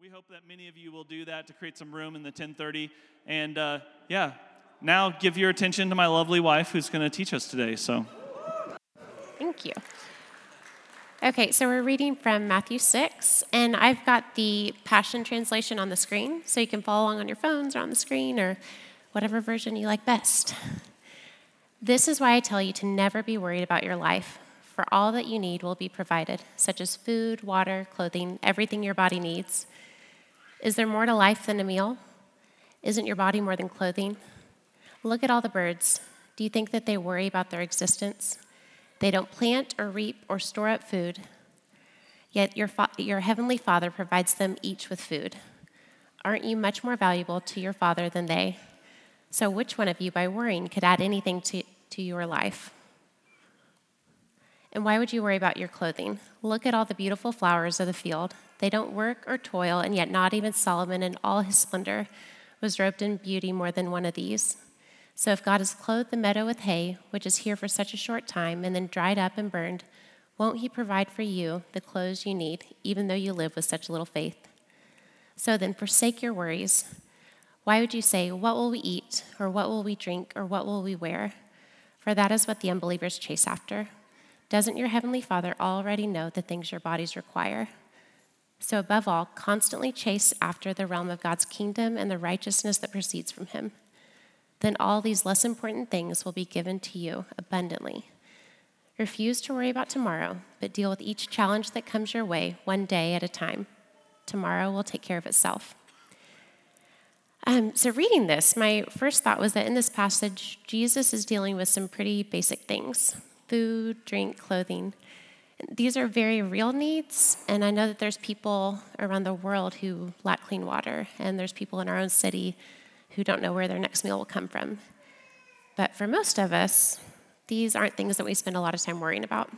[0.00, 2.28] We hope that many of you will do that to create some room in the
[2.28, 2.90] 1030.
[3.26, 4.32] And uh, yeah,
[4.80, 7.76] now give your attention to my lovely wife who's going to teach us today.
[7.76, 8.06] So,
[9.38, 9.74] thank you.
[11.22, 15.96] Okay, so we're reading from Matthew 6, and I've got the Passion Translation on the
[15.96, 18.56] screen, so you can follow along on your phones or on the screen or
[19.12, 20.54] whatever version you like best.
[21.82, 25.12] This is why I tell you to never be worried about your life, for all
[25.12, 29.66] that you need will be provided, such as food, water, clothing, everything your body needs.
[30.62, 31.96] Is there more to life than a meal?
[32.82, 34.16] Isn't your body more than clothing?
[35.02, 36.00] Look at all the birds.
[36.36, 38.38] Do you think that they worry about their existence?
[38.98, 41.20] They don't plant or reap or store up food,
[42.30, 45.36] yet your, fa- your heavenly Father provides them each with food.
[46.24, 48.58] Aren't you much more valuable to your Father than they?
[49.30, 52.74] So, which one of you, by worrying, could add anything to, to your life?
[54.72, 56.20] And why would you worry about your clothing?
[56.42, 58.34] Look at all the beautiful flowers of the field.
[58.60, 62.06] They don't work or toil, and yet not even Solomon in all his splendor
[62.60, 64.58] was robed in beauty more than one of these.
[65.14, 67.98] So if God has clothed the meadow with hay, which is here for such a
[67.98, 69.84] short time, and then dried up and burned,
[70.36, 73.88] won't he provide for you the clothes you need, even though you live with such
[73.88, 74.36] little faith?
[75.36, 76.84] So then, forsake your worries.
[77.64, 80.66] Why would you say, What will we eat, or what will we drink, or what
[80.66, 81.32] will we wear?
[81.98, 83.88] For that is what the unbelievers chase after.
[84.50, 87.68] Doesn't your heavenly Father already know the things your bodies require?
[88.62, 92.92] So, above all, constantly chase after the realm of God's kingdom and the righteousness that
[92.92, 93.72] proceeds from Him.
[94.60, 98.10] Then all these less important things will be given to you abundantly.
[98.98, 102.84] Refuse to worry about tomorrow, but deal with each challenge that comes your way one
[102.84, 103.66] day at a time.
[104.26, 105.74] Tomorrow will take care of itself.
[107.46, 111.56] Um, so, reading this, my first thought was that in this passage, Jesus is dealing
[111.56, 113.16] with some pretty basic things
[113.48, 114.92] food, drink, clothing.
[115.68, 120.12] These are very real needs, and I know that there's people around the world who
[120.24, 122.56] lack clean water, and there's people in our own city
[123.10, 124.78] who don't know where their next meal will come from.
[125.76, 126.98] But for most of us,
[127.48, 129.50] these aren't things that we spend a lot of time worrying about.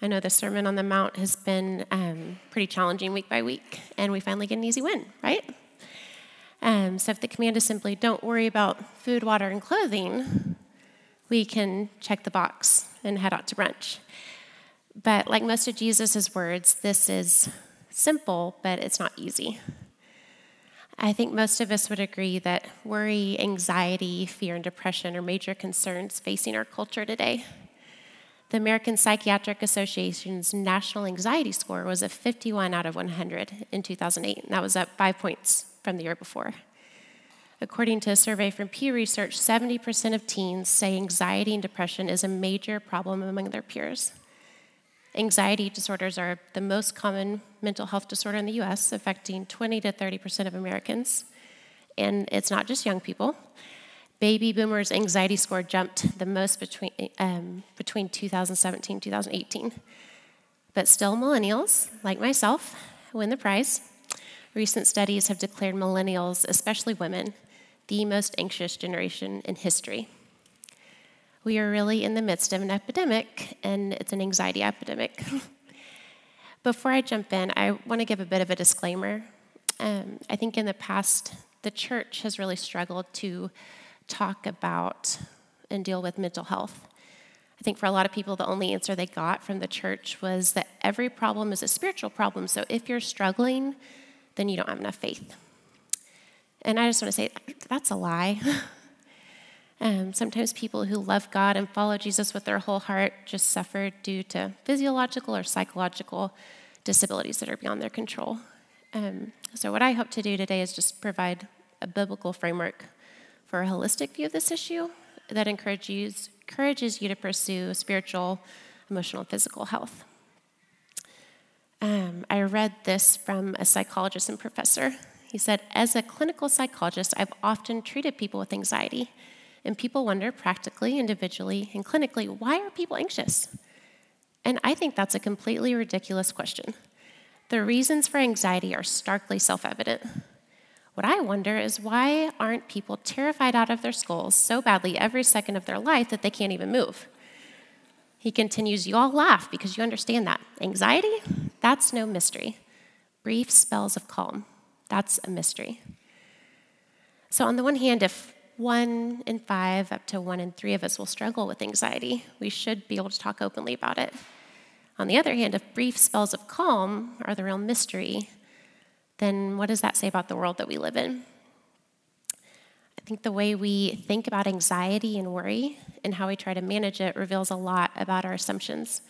[0.00, 3.80] I know the Sermon on the Mount has been um, pretty challenging week by week,
[3.96, 5.44] and we finally get an easy win, right?
[6.62, 10.56] Um, so if the command is simply don't worry about food, water, and clothing,
[11.28, 13.98] we can check the box and head out to brunch.
[15.00, 17.48] But like most of Jesus' words, this is
[17.90, 19.60] simple, but it's not easy.
[20.98, 25.54] I think most of us would agree that worry, anxiety, fear, and depression are major
[25.54, 27.44] concerns facing our culture today.
[28.50, 34.44] The American Psychiatric Association's national anxiety score was a 51 out of 100 in 2008,
[34.44, 36.54] and that was up five points from the year before.
[37.60, 42.24] According to a survey from Pew Research, 70% of teens say anxiety and depression is
[42.24, 44.12] a major problem among their peers.
[45.18, 49.92] Anxiety disorders are the most common mental health disorder in the US, affecting 20 to
[49.92, 51.24] 30% of Americans.
[51.98, 53.34] And it's not just young people.
[54.20, 59.72] Baby boomers' anxiety score jumped the most between, um, between 2017 and 2018.
[60.72, 62.76] But still, millennials, like myself,
[63.12, 63.80] win the prize.
[64.54, 67.34] Recent studies have declared millennials, especially women,
[67.88, 70.08] the most anxious generation in history.
[71.44, 75.22] We are really in the midst of an epidemic, and it's an anxiety epidemic.
[76.64, 79.24] Before I jump in, I want to give a bit of a disclaimer.
[79.78, 83.50] Um, I think in the past, the church has really struggled to
[84.08, 85.18] talk about
[85.70, 86.88] and deal with mental health.
[87.60, 90.20] I think for a lot of people, the only answer they got from the church
[90.20, 92.48] was that every problem is a spiritual problem.
[92.48, 93.76] So if you're struggling,
[94.34, 95.34] then you don't have enough faith.
[96.62, 97.30] And I just want to say
[97.68, 98.40] that's a lie.
[99.80, 103.90] um, sometimes people who love God and follow Jesus with their whole heart just suffer
[104.02, 106.32] due to physiological or psychological
[106.84, 108.38] disabilities that are beyond their control.
[108.92, 111.46] Um, so, what I hope to do today is just provide
[111.80, 112.86] a biblical framework
[113.46, 114.88] for a holistic view of this issue
[115.28, 118.40] that encourages, encourages you to pursue spiritual,
[118.90, 120.04] emotional, and physical health.
[121.80, 124.94] Um, I read this from a psychologist and professor
[125.30, 129.10] he said, As a clinical psychologist, I've often treated people with anxiety,
[129.64, 133.48] and people wonder practically, individually, and clinically, why are people anxious?
[134.44, 136.74] And I think that's a completely ridiculous question.
[137.48, 140.02] The reasons for anxiety are starkly self evident.
[140.94, 145.22] What I wonder is why aren't people terrified out of their skulls so badly every
[145.22, 147.06] second of their life that they can't even move?
[148.18, 150.40] He continues, You all laugh because you understand that.
[150.60, 151.22] Anxiety?
[151.60, 152.58] That's no mystery.
[153.22, 154.44] Brief spells of calm.
[154.88, 155.80] That's a mystery.
[157.30, 160.84] So, on the one hand, if one in five, up to one in three of
[160.84, 164.12] us will struggle with anxiety, we should be able to talk openly about it.
[164.98, 168.28] On the other hand, if brief spells of calm are the real mystery,
[169.18, 171.22] then what does that say about the world that we live in?
[172.34, 176.60] I think the way we think about anxiety and worry and how we try to
[176.60, 179.02] manage it reveals a lot about our assumptions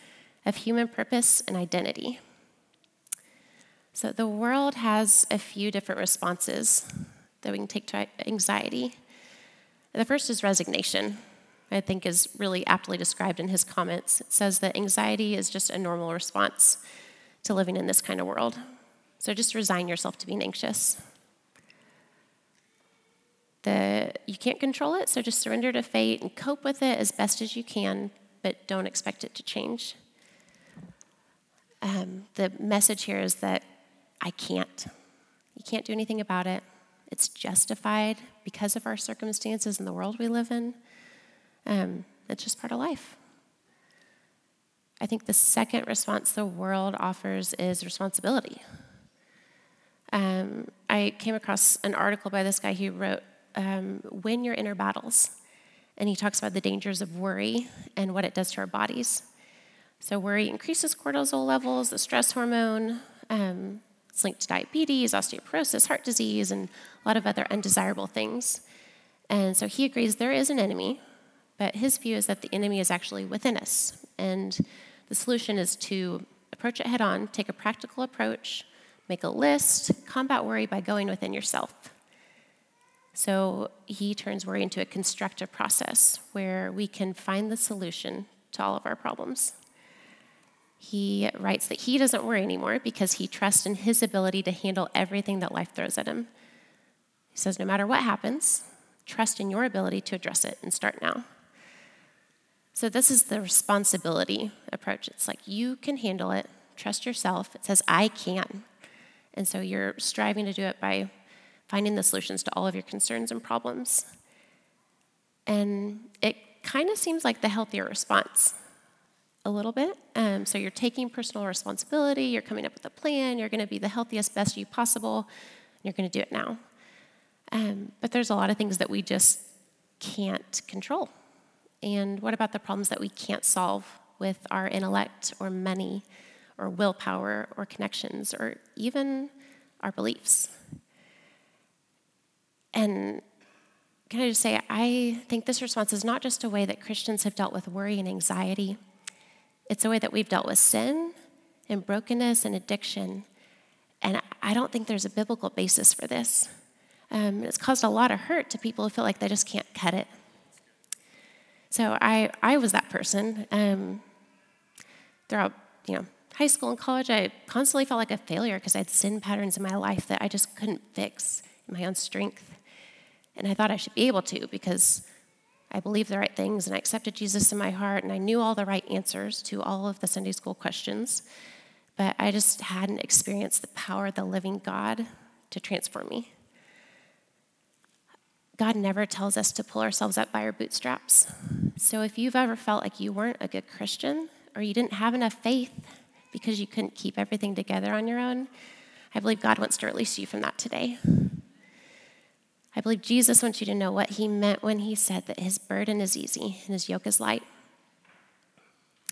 [0.45, 2.19] of human purpose and identity.
[3.93, 6.85] So, the world has a few different responses
[7.41, 8.95] that we can take to anxiety.
[9.93, 11.17] The first is resignation,
[11.71, 14.21] I think is really aptly described in his comments.
[14.21, 16.77] It says that anxiety is just a normal response
[17.43, 18.59] to living in this kind of world.
[19.17, 21.01] So just resign yourself to being anxious.
[23.63, 27.11] The, you can't control it, so just surrender to fate and cope with it as
[27.11, 29.95] best as you can, but don't expect it to change.
[31.81, 33.63] Um, the message here is that
[34.21, 34.85] I can't.
[35.55, 36.63] You can't do anything about it.
[37.09, 40.75] It's justified because of our circumstances and the world we live in.
[41.65, 43.17] Um, it's just part of life.
[45.01, 48.61] I think the second response the world offers is responsibility.
[50.11, 53.21] Um, I came across an article by this guy who wrote,
[53.55, 55.31] um, Win Your Inner Battles.
[55.97, 59.23] And he talks about the dangers of worry and what it does to our bodies.
[59.99, 63.01] So, worry increases cortisol levels, the stress hormone.
[63.29, 63.81] Um,
[64.19, 66.67] it's linked to diabetes, osteoporosis, heart disease, and
[67.05, 68.59] a lot of other undesirable things.
[69.29, 70.99] And so he agrees there is an enemy,
[71.57, 74.05] but his view is that the enemy is actually within us.
[74.17, 74.57] And
[75.07, 78.65] the solution is to approach it head on, take a practical approach,
[79.07, 81.73] make a list, combat worry by going within yourself.
[83.13, 88.63] So he turns worry into a constructive process where we can find the solution to
[88.63, 89.53] all of our problems.
[90.81, 94.87] He writes that he doesn't worry anymore because he trusts in his ability to handle
[94.95, 96.29] everything that life throws at him.
[97.29, 98.63] He says, no matter what happens,
[99.05, 101.25] trust in your ability to address it and start now.
[102.73, 105.09] So, this is the responsibility approach.
[105.09, 107.53] It's like you can handle it, trust yourself.
[107.53, 108.63] It says, I can.
[109.33, 111.09] And so, you're striving to do it by
[111.67, 114.05] finding the solutions to all of your concerns and problems.
[115.45, 118.53] And it kind of seems like the healthier response
[119.45, 119.97] a little bit.
[120.15, 123.67] Um, so you're taking personal responsibility, you're coming up with a plan, you're going to
[123.67, 126.57] be the healthiest, best you possible, and you're going to do it now.
[127.51, 129.41] Um, but there's a lot of things that we just
[129.99, 131.09] can't control.
[131.81, 133.85] And what about the problems that we can't solve
[134.19, 136.03] with our intellect or money
[136.57, 139.29] or willpower or connections or even
[139.81, 140.49] our beliefs?
[142.73, 143.21] And
[144.09, 147.23] can I just say, I think this response is not just a way that Christians
[147.23, 148.77] have dealt with worry and anxiety
[149.69, 151.13] it's a way that we've dealt with sin
[151.69, 153.23] and brokenness and addiction.
[154.01, 156.49] And I don't think there's a biblical basis for this.
[157.11, 159.71] Um, it's caused a lot of hurt to people who feel like they just can't
[159.73, 160.07] cut it.
[161.69, 163.45] So I, I was that person.
[163.51, 164.01] Um,
[165.27, 165.53] throughout,
[165.87, 166.05] you know,
[166.35, 169.57] high school and college, I constantly felt like a failure because I had sin patterns
[169.57, 172.55] in my life that I just couldn't fix in my own strength.
[173.35, 175.03] And I thought I should be able to because
[175.71, 178.41] I believed the right things and I accepted Jesus in my heart and I knew
[178.41, 181.23] all the right answers to all of the Sunday school questions.
[181.95, 185.05] But I just hadn't experienced the power of the living God
[185.51, 186.31] to transform me.
[188.57, 191.31] God never tells us to pull ourselves up by our bootstraps.
[191.77, 195.13] So if you've ever felt like you weren't a good Christian or you didn't have
[195.13, 195.71] enough faith
[196.33, 198.47] because you couldn't keep everything together on your own,
[199.15, 200.97] I believe God wants to release you from that today.
[202.79, 205.57] I believe Jesus wants you to know what he meant when he said that his
[205.57, 207.43] burden is easy and his yoke is light.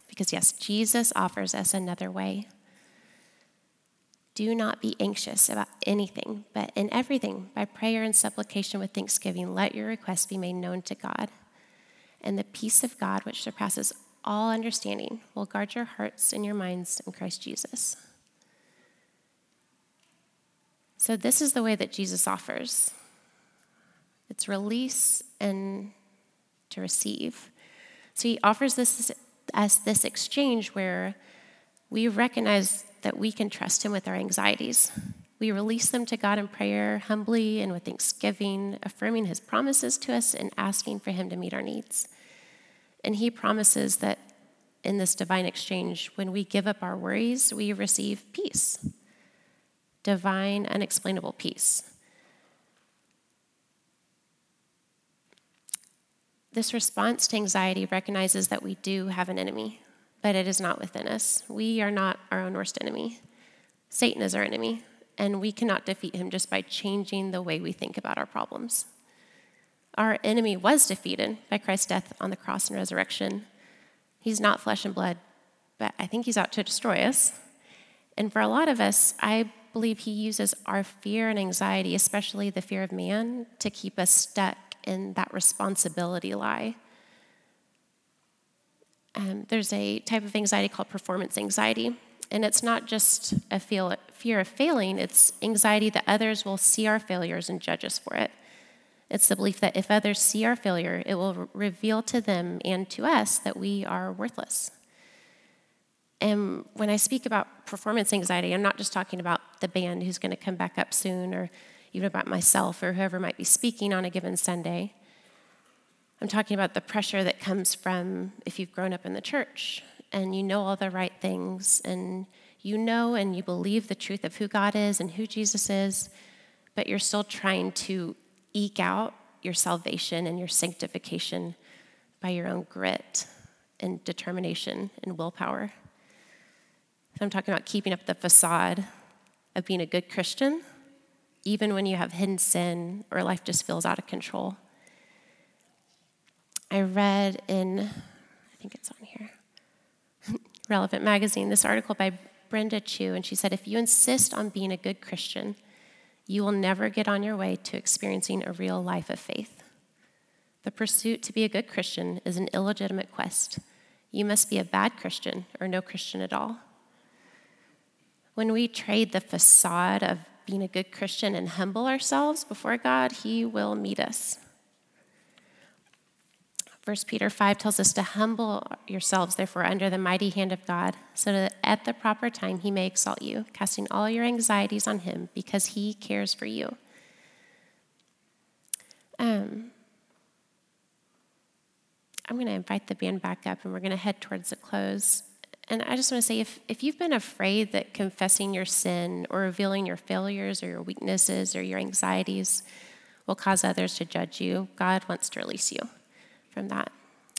[0.07, 2.47] Because, yes, Jesus offers us another way.
[4.35, 9.53] Do not be anxious about anything, but in everything, by prayer and supplication with thanksgiving,
[9.53, 11.29] let your requests be made known to God.
[12.21, 13.91] And the peace of God, which surpasses
[14.23, 17.97] all understanding, will guard your hearts and your minds in Christ Jesus.
[20.95, 22.93] So, this is the way that Jesus offers
[24.29, 25.91] it's release and
[26.69, 27.49] to receive.
[28.13, 29.11] So he offers this
[29.53, 31.15] as this exchange where
[31.89, 34.91] we recognize that we can trust him with our anxieties.
[35.39, 40.13] We release them to God in prayer, humbly and with thanksgiving, affirming his promises to
[40.13, 42.07] us and asking for him to meet our needs.
[43.03, 44.19] And he promises that
[44.83, 48.79] in this divine exchange, when we give up our worries, we receive peace
[50.03, 51.83] divine, unexplainable peace.
[56.57, 59.79] This response to anxiety recognizes that we do have an enemy,
[60.23, 61.43] but it is not within us.
[61.47, 63.19] We are not our own worst enemy.
[63.89, 64.83] Satan is our enemy,
[65.19, 68.87] and we cannot defeat him just by changing the way we think about our problems.
[69.99, 73.45] Our enemy was defeated by Christ's death on the cross and resurrection.
[74.19, 75.19] He's not flesh and blood,
[75.77, 77.33] but I think he's out to destroy us.
[78.17, 82.49] And for a lot of us, I believe he uses our fear and anxiety, especially
[82.49, 84.57] the fear of man, to keep us stuck
[84.87, 86.75] in that responsibility lie.
[89.15, 91.97] Um, there's a type of anxiety called performance anxiety,
[92.31, 96.87] and it's not just a feel, fear of failing, it's anxiety that others will see
[96.87, 98.31] our failures and judge us for it.
[99.09, 102.59] It's the belief that if others see our failure, it will re- reveal to them
[102.65, 104.71] and to us that we are worthless.
[106.19, 110.17] And when I speak about performance anxiety, I'm not just talking about the band who's
[110.17, 111.49] going to come back up soon, or
[111.93, 114.93] even about myself or whoever might be speaking on a given Sunday.
[116.21, 119.83] I'm talking about the pressure that comes from if you've grown up in the church
[120.11, 122.25] and you know all the right things and
[122.61, 126.09] you know and you believe the truth of who God is and who Jesus is,
[126.75, 128.15] but you're still trying to
[128.53, 131.55] eke out your salvation and your sanctification
[132.19, 133.27] by your own grit
[133.79, 135.71] and determination and willpower.
[137.19, 138.85] I'm talking about keeping up the facade
[139.55, 140.61] of being a good Christian,
[141.43, 144.57] even when you have hidden sin or life just feels out of control.
[146.69, 149.31] I read in, I think it's on here,
[150.69, 152.17] Relevant Magazine, this article by
[152.49, 155.55] Brenda Chu, and she said, If you insist on being a good Christian,
[156.25, 159.63] you will never get on your way to experiencing a real life of faith.
[160.63, 163.59] The pursuit to be a good Christian is an illegitimate quest.
[164.11, 166.57] You must be a bad Christian or no Christian at all.
[168.35, 173.11] When we trade the facade of being a good Christian and humble ourselves before God,
[173.11, 174.39] He will meet us.
[176.87, 180.95] 1 Peter 5 tells us to humble yourselves, therefore, under the mighty hand of God,
[181.13, 184.99] so that at the proper time he may exalt you, casting all your anxieties on
[184.99, 186.77] him because he cares for you.
[189.19, 189.71] Um,
[192.29, 194.55] I'm going to invite the band back up and we're going to head towards the
[194.55, 195.23] close.
[195.69, 199.27] And I just want to say if, if you've been afraid that confessing your sin
[199.29, 202.63] or revealing your failures or your weaknesses or your anxieties
[203.25, 205.81] will cause others to judge you, God wants to release you
[206.51, 206.91] from that.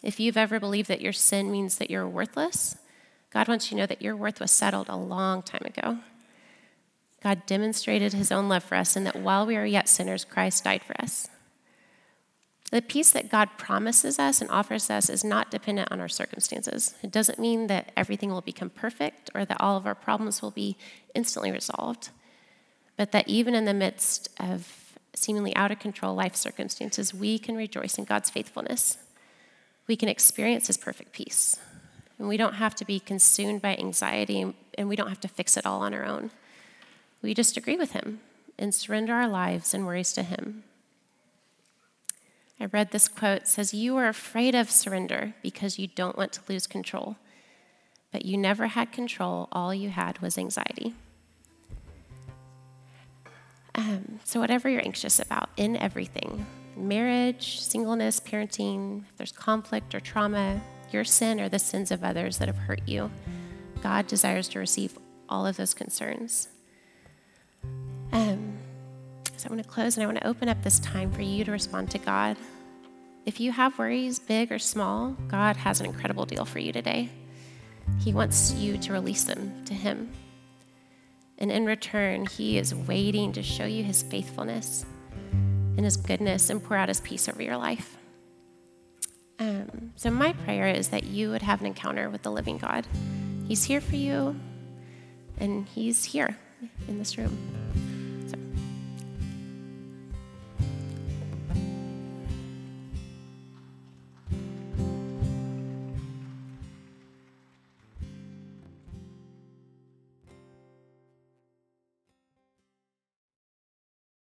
[0.03, 2.77] If you've ever believed that your sin means that you're worthless,
[3.31, 5.99] God wants you to know that your worth was settled a long time ago.
[7.23, 10.65] God demonstrated his own love for us, and that while we are yet sinners, Christ
[10.65, 11.29] died for us.
[12.71, 16.95] The peace that God promises us and offers us is not dependent on our circumstances.
[17.03, 20.51] It doesn't mean that everything will become perfect or that all of our problems will
[20.51, 20.77] be
[21.15, 22.11] instantly resolved,
[22.97, 27.57] but that even in the midst of seemingly out of control life circumstances, we can
[27.57, 28.99] rejoice in God's faithfulness
[29.89, 31.57] we can experience His perfect peace.
[32.19, 35.57] And we don't have to be consumed by anxiety, and we don't have to fix
[35.57, 36.31] it all on our own.
[37.23, 38.21] We just agree with Him
[38.59, 40.63] and surrender our lives and worries to Him.
[42.61, 46.33] I read this quote it says, You are afraid of surrender because you don't want
[46.33, 47.17] to lose control,
[48.13, 49.49] but you never had control.
[49.53, 50.95] All you had was anxiety.
[53.75, 56.47] Um, so, whatever you're anxious about in everything,
[56.77, 60.61] marriage, singleness, parenting, if there's conflict or trauma,
[60.91, 63.11] your sin or the sins of others that have hurt you,
[63.81, 64.99] God desires to receive
[65.29, 66.49] all of those concerns.
[69.39, 71.45] So I'm going to close and I want to open up this time for you
[71.45, 72.37] to respond to God.
[73.25, 77.09] If you have worries, big or small, God has an incredible deal for you today.
[78.01, 80.13] He wants you to release them to Him.
[81.39, 84.85] And in return, He is waiting to show you His faithfulness
[85.31, 87.97] and His goodness and pour out His peace over your life.
[89.39, 92.89] Um, so, my prayer is that you would have an encounter with the living God.
[93.47, 94.35] He's here for you,
[95.39, 96.37] and He's here
[96.89, 97.88] in this room.